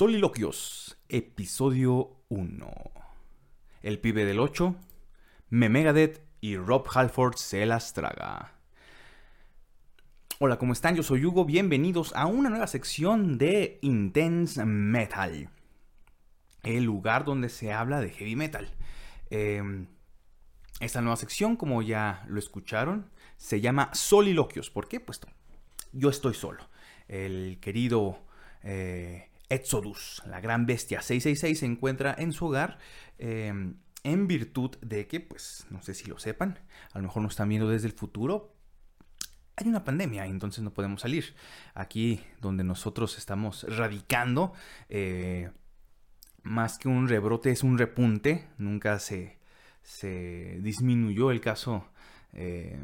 [0.00, 2.72] Soliloquios, episodio 1.
[3.82, 4.74] El pibe del 8,
[5.50, 8.54] Memegadet y Rob Halford se las traga.
[10.38, 10.96] Hola, ¿cómo están?
[10.96, 15.50] Yo soy Hugo, bienvenidos a una nueva sección de Intense Metal.
[16.62, 18.74] El lugar donde se habla de heavy metal.
[19.28, 19.86] Em,
[20.80, 24.70] esta nueva sección, como ya lo escucharon, se llama Soliloquios.
[24.70, 24.98] ¿Por qué?
[24.98, 25.20] Pues
[25.92, 26.70] yo estoy solo.
[27.06, 28.18] El querido...
[28.62, 32.78] Eh, Exodus, la gran bestia 666, se encuentra en su hogar
[33.18, 36.58] em, en virtud de que, pues, no sé si lo sepan,
[36.92, 38.54] a lo mejor nos están viendo desde el futuro.
[39.56, 41.34] Hay una pandemia, entonces no podemos salir.
[41.74, 44.54] Aquí donde nosotros estamos radicando,
[44.88, 45.50] eh,
[46.42, 48.48] más que un rebrote es un repunte.
[48.56, 49.38] Nunca se,
[49.82, 51.88] se disminuyó el caso,
[52.32, 52.78] eh,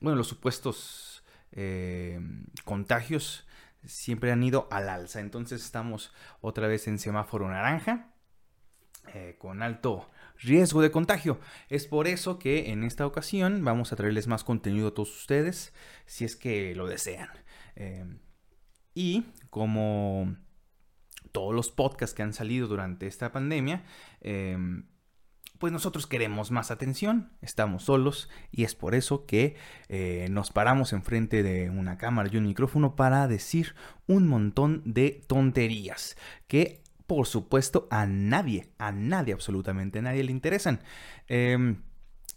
[0.00, 2.18] bueno, los supuestos eh,
[2.64, 3.46] contagios
[3.84, 5.20] siempre han ido al alza.
[5.20, 8.10] Entonces estamos otra vez en semáforo naranja.
[9.14, 11.40] Eh, con alto riesgo de contagio.
[11.68, 15.74] Es por eso que en esta ocasión vamos a traerles más contenido a todos ustedes,
[16.06, 17.28] si es que lo desean.
[17.76, 18.04] Eh,
[18.94, 20.36] y como
[21.32, 23.84] todos los podcasts que han salido durante esta pandemia,
[24.20, 24.56] eh,
[25.60, 29.56] pues nosotros queremos más atención, estamos solos y es por eso que
[29.88, 33.74] eh, nos paramos enfrente de una cámara y un micrófono para decir
[34.06, 36.16] un montón de tonterías
[36.48, 40.80] que por supuesto a nadie, a nadie, absolutamente a nadie le interesan.
[41.28, 41.82] Em,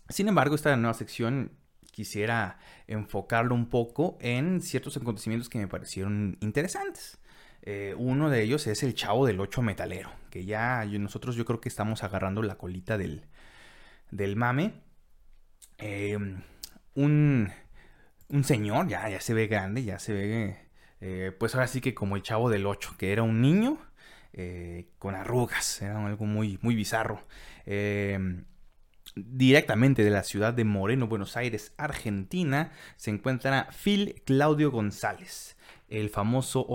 [0.09, 1.53] sin embargo, esta nueva sección
[1.91, 7.19] quisiera enfocarlo un poco en ciertos acontecimientos que me parecieron interesantes.
[7.65, 11.61] Eh, uno de ellos es el chavo del 8 metalero, que ya nosotros yo creo
[11.61, 13.25] que estamos agarrando la colita del,
[14.11, 14.73] del mame.
[15.77, 16.17] Eh,
[16.95, 17.51] un,
[18.27, 20.57] un, señor, ya, ya se ve grande, ya se ve,
[20.99, 23.79] eh, pues ahora sí que como el chavo del 8, que era un niño
[24.97, 27.23] con arrugas, era algo muy, muy bizarro.
[29.15, 35.55] Directamente de la ciudad de Moreno, Buenos Aires, Argentina, se encuentra Phil Claudio González,
[35.87, 36.65] el famoso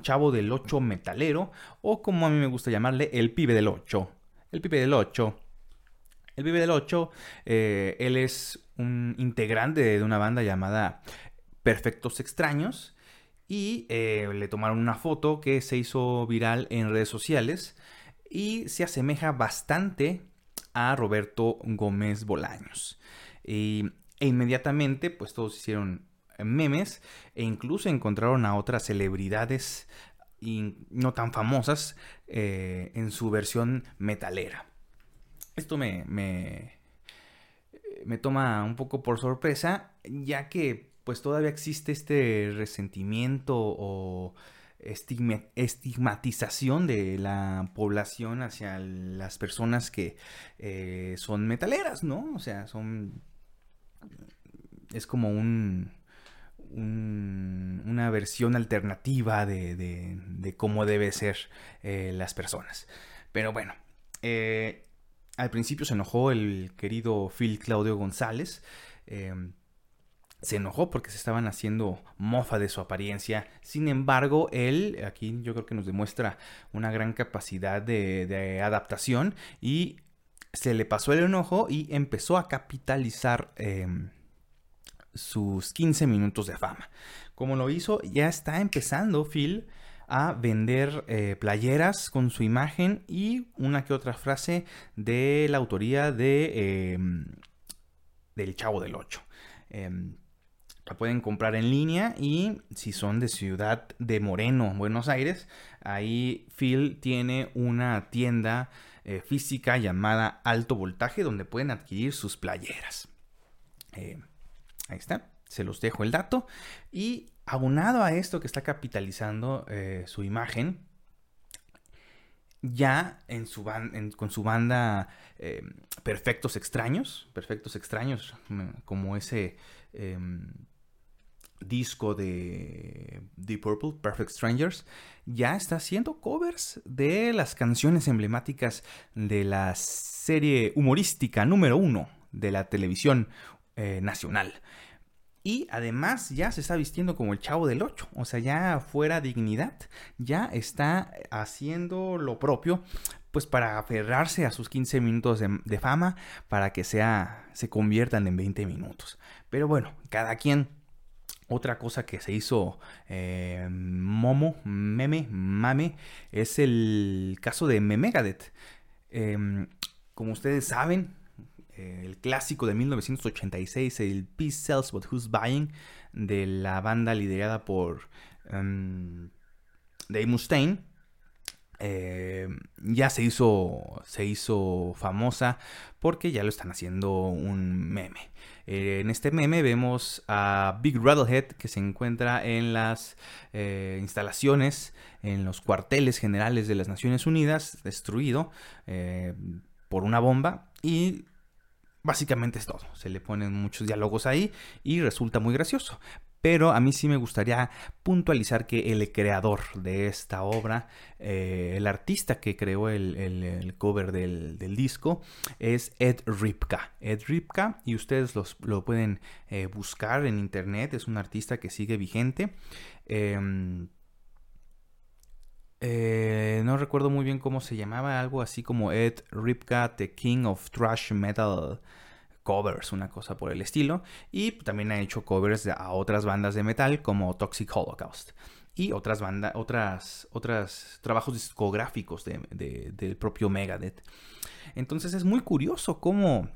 [0.00, 1.52] chavo del 8 metalero,
[1.82, 4.10] o como a mí me gusta llamarle, el pibe del 8.
[4.52, 5.40] El pibe del 8.
[6.36, 7.10] El pibe del 8,
[7.46, 11.02] eh, él es un integrante de una banda llamada
[11.62, 12.94] Perfectos Extraños.
[13.48, 17.76] Y eh, le tomaron una foto que se hizo viral en redes sociales
[18.28, 20.22] y se asemeja bastante
[20.74, 22.98] a Roberto Gómez Bolaños.
[23.44, 26.05] Y, e inmediatamente, pues todos hicieron
[26.44, 27.02] memes
[27.34, 29.88] e incluso encontraron a otras celebridades
[30.40, 34.66] y no tan famosas eh, en su versión metalera.
[35.56, 36.78] Esto me, me,
[38.04, 44.34] me, toma un poco por sorpresa, ya que pues todavía existe este resentimiento o
[44.78, 50.16] estigmatización de la población hacia las personas que
[50.58, 52.34] eh, son metaleras, ¿no?
[52.34, 53.22] O sea, son...
[54.92, 55.95] Es como un
[56.72, 61.36] una versión alternativa de, cómo debe ser
[61.82, 62.88] eh, las personas.
[63.32, 63.74] Pero bueno,
[64.22, 64.86] eh,
[65.36, 68.62] al principio se enojó el querido Phil Claudio González.
[69.06, 69.52] Em,
[70.42, 73.48] se enojó porque se estaban haciendo mofa de su apariencia.
[73.62, 76.38] Sin embargo, él aquí yo creo que nos demuestra
[76.72, 79.96] una gran capacidad de, adaptación y
[80.52, 84.10] se le pasó el enojo y empezó a capitalizar em,
[85.16, 86.90] sus 15 minutos de fama.
[87.34, 89.66] Como lo hizo, ya está empezando Phil
[90.08, 96.12] a vender eh, playeras con su imagen y una que otra frase de la autoría
[96.12, 97.26] de em,
[98.34, 99.20] del Chavo del 8.
[99.70, 100.16] Em,
[100.86, 105.48] la pueden comprar en línea y si son de Ciudad de Moreno, Buenos Aires,
[105.82, 108.70] ahí Phil tiene una tienda
[109.04, 113.08] eh, física llamada Alto Voltaje donde pueden adquirir sus playeras.
[114.88, 116.46] Ahí está, se los dejo el dato.
[116.92, 120.86] Y aunado a esto que está capitalizando eh, su imagen,
[122.62, 123.64] ya en su
[124.16, 125.62] con su banda eh,
[126.02, 129.56] Perfectos Extraños, Perfectos Extraños, mm, como ese
[129.92, 130.52] em,
[131.60, 134.84] disco de Deep Purple, Perfect Strangers,
[135.24, 138.82] ya está haciendo covers de las canciones emblemáticas
[139.14, 143.28] de la serie humorística número uno de la televisión
[143.76, 144.54] eh, nacional.
[145.46, 149.20] Y además ya se está vistiendo como el chavo del 8, o sea, ya fuera
[149.20, 149.74] dignidad,
[150.18, 152.82] ya está haciendo lo propio,
[153.30, 156.16] pues para aferrarse a sus 15 minutos de, fama,
[156.48, 159.20] para que sea, se conviertan en 20 minutos.
[159.48, 160.68] Pero bueno, cada quien
[161.48, 165.96] Otra cosa que se hizo eh, momo, meme, mame,
[166.32, 168.52] es el caso de Memegadet.
[169.10, 169.68] Em,
[170.14, 171.14] como ustedes saben,
[171.76, 175.72] eh, el clásico de 1986, el Peace Sells But Who's Buying,
[176.12, 178.08] de la banda liderada por
[178.50, 179.28] um,
[180.08, 180.78] Dave Mustaine,
[181.78, 182.48] eh,
[182.82, 185.58] ya se hizo, se hizo famosa
[186.00, 188.30] porque ya lo están haciendo un meme.
[188.66, 193.18] Eh, en este meme vemos a Big Rattlehead que se encuentra en las
[193.52, 198.50] instalaciones, en los cuarteles generales de las Naciones Unidas, destruido
[199.88, 201.24] por una bomba y
[202.06, 202.86] Básicamente es todo.
[202.94, 204.52] Se le ponen muchos diálogos ahí
[204.84, 205.98] y resulta muy gracioso.
[206.40, 207.68] Pero a mí sí me gustaría
[208.04, 210.86] puntualizar que el creador de esta obra,
[211.18, 215.20] eh, el artista que creó el, cover del, disco,
[215.58, 216.92] es Ed Ripka.
[217.00, 219.18] Ed Ripka, y ustedes lo pueden
[219.48, 222.54] eh, buscar en internet, es un artista que sigue vigente.
[223.06, 223.88] Em,
[225.80, 230.44] eh, no recuerdo muy bien cómo se llamaba, algo así como Ed Ripka, The King
[230.44, 231.80] of Thrash Metal
[232.42, 234.02] covers, una cosa por el estilo.
[234.32, 238.30] Y también ha hecho covers a otras bandas de metal como Toxic Holocaust.
[238.74, 244.02] Y otras bandas, otras, otras trabajos discográficos del propio Megadeth.
[244.74, 246.48] Entonces es muy curioso cómo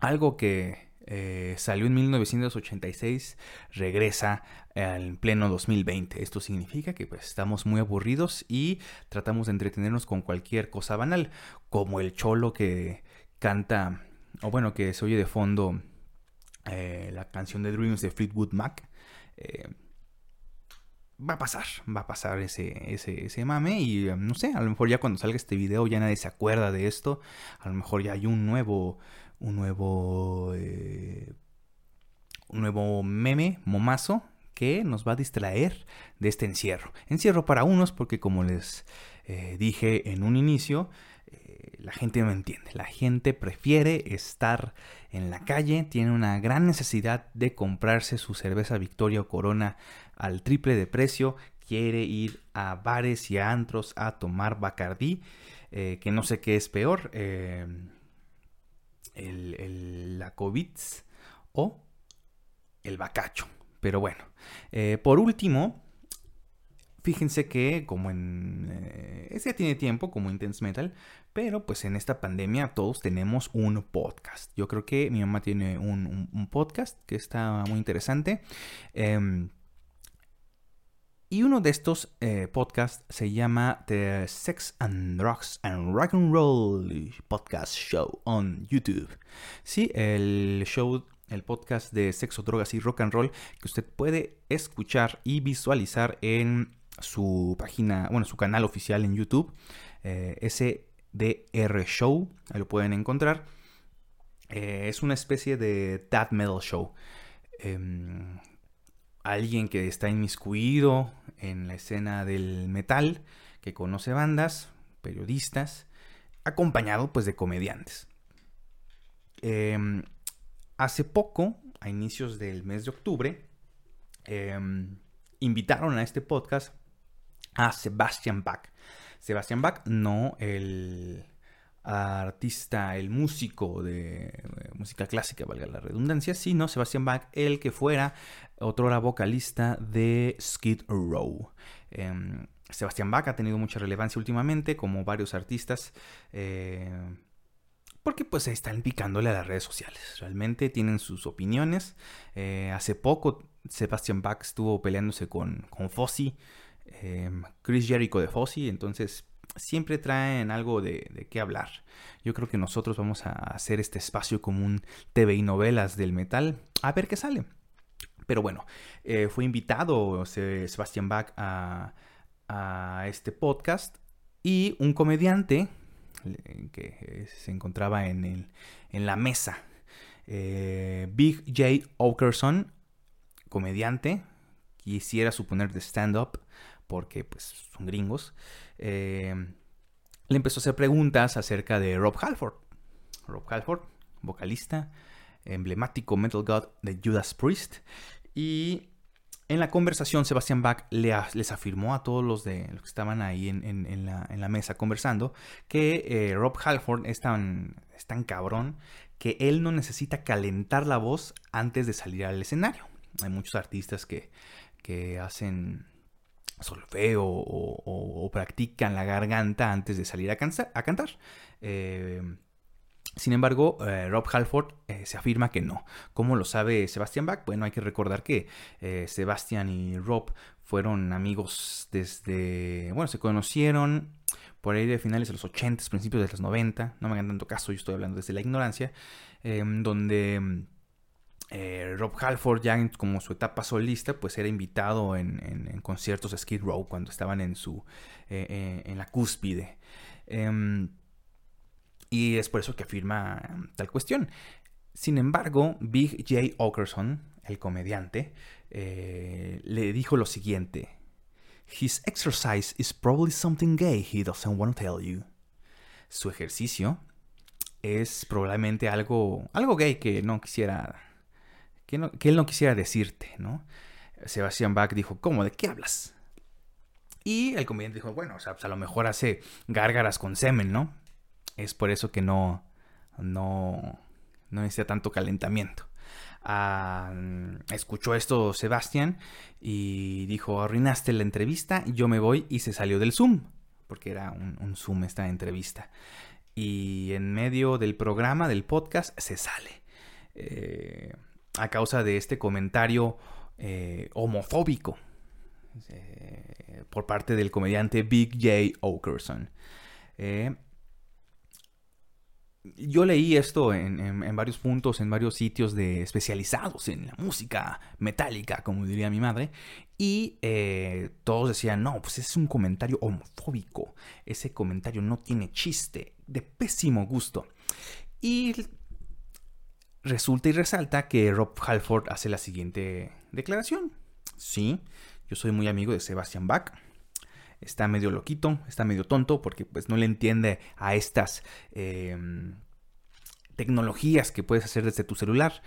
[0.00, 3.36] algo que eh, salió en 1986
[3.72, 4.42] regresa
[4.74, 6.22] en pleno 2020.
[6.22, 11.30] Esto significa que pues, estamos muy aburridos y tratamos de entretenernos con cualquier cosa banal,
[11.68, 13.02] como el cholo que
[13.38, 14.02] canta
[14.42, 15.80] o bueno, que se oye de fondo
[16.70, 18.88] eh, la canción de Dreams de Fleetwood Mac.
[19.36, 19.68] Eh,
[21.18, 24.70] va a pasar, va a pasar ese, ese, ese mame y no sé, a lo
[24.70, 27.20] mejor ya cuando salga este video ya nadie se acuerda de esto,
[27.60, 28.98] a lo mejor ya hay un nuevo,
[29.38, 31.32] un nuevo, eh,
[32.48, 34.22] un nuevo meme, momazo,
[34.54, 35.86] que nos va a distraer
[36.20, 36.92] de este encierro.
[37.08, 38.84] Encierro para unos porque como les
[39.58, 40.90] dije en un inicio,
[41.84, 42.70] la gente no entiende.
[42.72, 44.74] La gente prefiere estar
[45.10, 49.76] en la calle, tiene una gran necesidad de comprarse su cerveza Victoria o Corona
[50.16, 51.36] al triple de precio,
[51.66, 55.22] quiere ir a bares y a antros a tomar Bacardí,
[55.70, 57.10] eh, que no sé qué es peor,
[59.14, 60.70] eh, el, la COVID
[61.52, 61.80] o
[62.82, 63.46] el bacacho.
[63.80, 64.24] Pero bueno,
[64.72, 65.84] eh, por último,
[67.04, 68.70] Fíjense que como en...
[68.72, 70.94] Eh, ya tiene tiempo, como Intense Metal,
[71.34, 74.50] pero pues en esta pandemia todos tenemos un podcast.
[74.56, 78.40] Yo creo que mi mamá tiene un, podcast que está muy interesante.
[78.94, 79.50] Em,
[81.28, 86.32] y uno de estos eh, podcasts se llama The Sex and Drugs and Rock and
[86.32, 89.08] Roll Podcast Show on YouTube.
[89.62, 94.38] Sí, el show el podcast de sexo, drogas y rock and roll que usted puede
[94.48, 99.52] escuchar y visualizar en su página, bueno, su canal oficial en YouTube,
[100.04, 103.44] eh, SDR Show, ahí lo pueden encontrar.
[104.48, 106.94] Eh, es una especie de Dad Metal Show.
[109.24, 113.22] Alguien que está inmiscuido en la escena del metal,
[113.60, 114.68] que conoce bandas,
[115.02, 115.86] periodistas,
[116.44, 118.06] acompañado pues de comediantes.
[119.42, 120.04] Em,
[120.76, 123.48] hace poco, a inicios del mes de octubre,
[124.24, 124.98] em,
[125.40, 126.74] invitaron a este podcast
[127.54, 128.68] a Sebastian Bach.
[129.20, 131.24] Sebastian Bach, no el
[131.84, 134.32] artista, el músico de eh,
[134.74, 138.14] música clásica, valga la redundancia, sino Sebastian Bach, el que fuera
[138.58, 141.50] otrora vocalista de Skid Row.
[141.90, 145.92] Em, Sebastian Bach ha tenido mucha relevancia últimamente, como varios artistas,
[146.32, 146.90] eh,
[148.02, 150.18] porque pues están picándole a las redes sociales.
[150.20, 151.96] Realmente tienen sus opiniones.
[152.34, 156.36] Eh, hace poco Sebastian Bach estuvo peleándose con, con Fossi
[156.86, 159.24] Em, Chris Jericho de Fossi, entonces
[159.56, 161.68] siempre traen algo de, qué hablar.
[162.24, 164.82] Yo creo que nosotros vamos a hacer este espacio común
[165.12, 167.44] TV y novelas del metal, a ver qué sale.
[168.26, 168.64] Pero bueno,
[169.04, 171.94] eh, fue invitado Sebastian Bach a,
[173.06, 173.96] este podcast
[174.42, 175.68] y un comediante
[176.72, 178.48] que se encontraba en,
[178.92, 179.58] en la mesa,
[180.26, 181.90] eh, Big J.
[181.96, 182.72] Okerson,
[183.48, 184.22] comediante,
[184.76, 186.40] quisiera suponer de stand-up,
[186.86, 188.34] porque pues son gringos,
[188.78, 189.34] eh,
[190.28, 192.54] le empezó a hacer preguntas acerca de Rob Halford.
[193.26, 193.80] Rob Halford,
[194.22, 194.90] vocalista,
[195.44, 197.76] emblemático Metal God de Judas Priest.
[198.34, 198.88] Y
[199.48, 203.48] en la conversación, Sebastian Bach les afirmó a todos los, de, los que estaban ahí
[203.48, 205.34] en, la, mesa conversando
[205.68, 207.76] que eh, Rob Halford es tan,
[208.26, 208.76] cabrón
[209.18, 212.86] que él no necesita calentar la voz antes de salir al escenario.
[213.22, 215.86] Hay muchos artistas que hacen
[216.60, 221.10] solfeo o, o, practican la garganta antes de salir a, a cantar.
[221.60, 222.22] Eh,
[223.16, 225.84] sin embargo, eh, Rob Halford eh, se afirma que no.
[226.14, 227.44] ¿Cómo lo sabe Sebastian Bach?
[227.46, 228.48] Bueno, hay que recordar que
[229.06, 230.32] Sebastian y Rob
[230.62, 234.10] fueron amigos desde, bueno, se conocieron
[234.60, 237.46] por ahí de finales de los 80, principios de los 90, no me hagan tanto
[237.46, 238.92] caso, yo estoy hablando desde la ignorancia,
[239.42, 240.64] em, donde
[241.56, 246.62] eh, Rob Halford ya como su etapa solista, pues era invitado en, conciertos de Skid
[246.62, 247.84] Row cuando estaban en su
[248.28, 249.78] eh, eh, en la cúspide.
[250.26, 250.88] Em,
[252.10, 254.30] y es por eso que afirma tal cuestión.
[254.94, 256.56] Sin embargo, Big J.
[256.56, 258.34] Okerson, el comediante,
[258.70, 260.88] le dijo lo siguiente.
[261.80, 265.22] His exercise is probably something gay he doesn't want to tell you.
[266.08, 266.98] Su ejercicio
[267.82, 271.13] es probablemente algo, algo gay que no quisiera,
[271.86, 271.96] que,
[272.28, 273.64] él no quisiera decirte, ¿no?
[274.26, 275.44] Sebastian Bach dijo, ¿cómo?
[275.44, 276.14] ¿De qué hablas?
[277.24, 280.72] Y el comediante dijo, bueno, o sea, pues a lo mejor hace gárgaras con semen,
[280.72, 280.92] ¿no?
[281.56, 282.64] Es por eso que no,
[283.18, 283.98] no,
[284.50, 285.88] no necesita tanto calentamiento
[287.72, 289.18] escuchó esto Sebastián
[289.60, 293.44] y dijo, arruinaste la entrevista, yo me voy y se salió del Zoom,
[293.86, 295.90] porque era un, Zoom esta entrevista.
[296.54, 299.82] Y en medio del programa, del podcast, se sale.
[300.34, 301.12] Eh,
[301.58, 303.16] a causa de este comentario
[303.58, 304.98] eh, homofóbico
[305.88, 308.78] eh, por parte del comediante Big J.
[308.80, 309.50] Okerson
[312.64, 318.62] yo leí esto en, varios puntos, en varios sitios de especializados en la música metálica,
[318.62, 319.50] como diría mi madre,
[319.98, 323.94] y eh, todos decían, no, pues es un comentario homofóbico,
[324.24, 327.46] ese comentario no tiene chiste, de pésimo gusto.
[328.22, 328.54] Y
[330.04, 333.92] resulta y resalta que Rob Halford hace la siguiente declaración.
[334.36, 334.80] Sí,
[335.28, 336.72] yo soy muy amigo de Sebastian Bach,
[337.60, 341.42] está medio loquito, está medio tonto porque pues no le entiende a estas
[341.72, 342.56] em,
[343.56, 345.62] tecnologías que puedes hacer desde tu celular.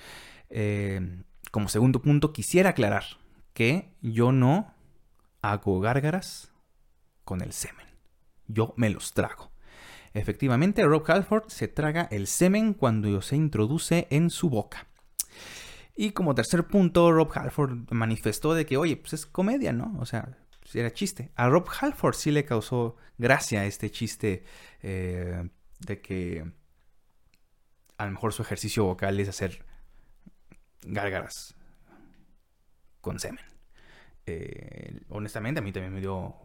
[0.50, 3.04] Em, como segundo punto, quisiera aclarar
[3.54, 4.74] que yo no
[5.42, 6.52] hago gárgaras
[7.24, 7.88] con el semen.
[8.48, 9.52] Yo me los trago.
[10.14, 14.88] Efectivamente, Rob Halford se traga el semen cuando se introduce en su boca.
[15.96, 19.98] Y como tercer punto, Rob Halford manifestó de que, oye, pues es comedia, ¿no?
[20.00, 20.38] O sea,
[20.74, 21.32] era chiste.
[21.36, 24.44] A Rob Halford sí le causó gracia este chiste
[24.82, 25.50] eh,
[25.80, 26.46] de que
[27.98, 29.66] a lo mejor su ejercicio vocal es hacer
[30.84, 31.56] gárgaras
[33.02, 33.46] con semen.
[34.26, 36.36] Eh, honestamente, a mí también me dio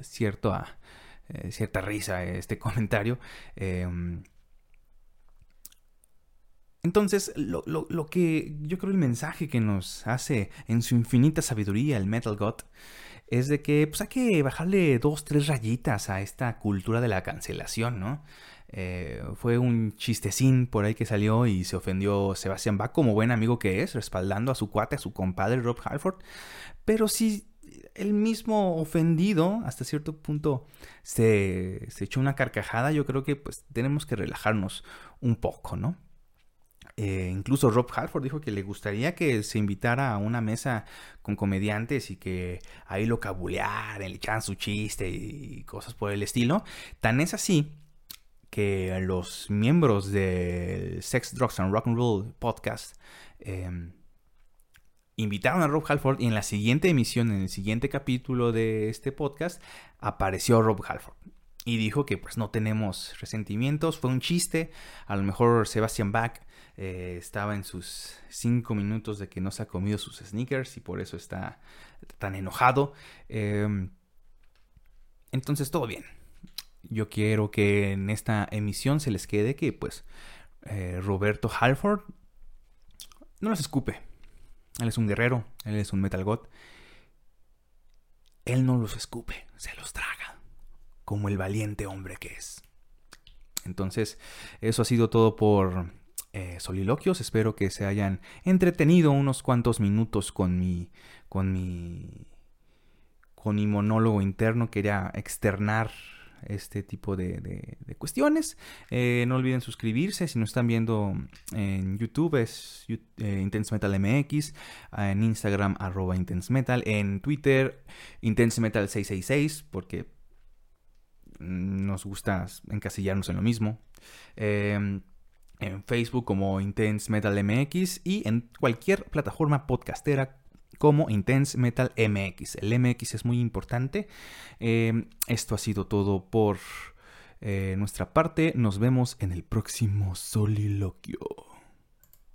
[0.00, 0.54] cierto,
[1.28, 3.18] eh, cierta risa este comentario.
[3.56, 4.22] Em,
[6.82, 11.96] entonces, lo, lo, que yo creo el mensaje que nos hace en su infinita sabiduría
[11.96, 12.56] el Metal God
[13.28, 17.22] es de que pues hay que bajarle dos, tres rayitas a esta cultura de la
[17.22, 18.22] cancelación, ¿no?
[18.68, 23.30] Eh, fue un chistecín por ahí que salió y se ofendió Sebastián Bach como buen
[23.30, 26.16] amigo que es, respaldando a su cuate, a su compadre Rob Halford.
[26.84, 27.53] Pero si
[27.94, 30.66] el mismo ofendido hasta cierto punto
[31.02, 34.84] se, se echó una carcajada, yo creo que pues tenemos que relajarnos
[35.20, 35.96] un poco, ¿no?
[36.96, 40.84] Eh, incluso Rob Halford dijo que le gustaría que se invitara a una mesa
[41.22, 46.22] con comediantes y que ahí lo cabulearan, le echaran su chiste y cosas por el
[46.22, 46.62] estilo.
[47.00, 47.72] Tan es así
[48.50, 52.96] que los miembros del Sex, Drugs and Rock and Roll podcast
[53.40, 53.92] em,
[55.16, 59.12] invitaron a Rob Halford y en la siguiente emisión, en el siguiente capítulo de este
[59.12, 59.62] podcast,
[59.98, 61.16] apareció Rob Halford
[61.64, 64.70] y dijo que pues no tenemos resentimientos, fue un chiste,
[65.06, 66.40] a lo mejor Sebastian Bach
[66.76, 70.80] eh, estaba en sus cinco minutos de que no se ha comido sus sneakers y
[70.80, 71.60] por eso está
[72.18, 72.92] tan enojado.
[73.28, 73.90] Em,
[75.32, 76.04] entonces todo bien.
[76.82, 80.04] Yo quiero que en esta emisión se les quede que pues
[80.64, 82.00] eh, Roberto Halford
[83.40, 84.00] no los escupe.
[84.80, 86.40] Él es un guerrero, él es un metal god.
[88.44, 90.38] Él no los escupe, se los traga
[91.04, 92.62] como el valiente hombre que es.
[93.64, 94.18] Entonces,
[94.60, 95.92] eso ha sido todo por
[96.32, 97.20] eh, soliloquios.
[97.20, 100.90] Espero que se hayan entretenido unos cuantos minutos con mi,
[101.28, 102.26] con mi,
[103.34, 104.70] con mi monólogo interno.
[104.70, 105.90] Quería externar
[106.46, 108.56] este tipo de, cuestiones.
[108.90, 111.14] Eh, no olviden suscribirse si nos están viendo
[111.52, 114.54] en YouTube, es eh, Intense Metal MX,
[114.96, 117.84] en Instagram arroba Intense Metal, en Twitter
[118.20, 120.06] Intense Metal 666, porque
[121.38, 123.80] nos gusta encasillarnos en lo mismo.
[124.36, 125.02] Em,
[125.60, 130.43] en Facebook como Intense Metal MX y en cualquier plataforma podcastera
[130.78, 132.56] como Intense Metal MX.
[132.56, 134.08] El MX es muy importante.
[134.60, 136.58] Eh, esto ha sido todo por
[137.40, 138.52] eh, nuestra parte.
[138.56, 141.53] Nos vemos en el próximo soliloquio.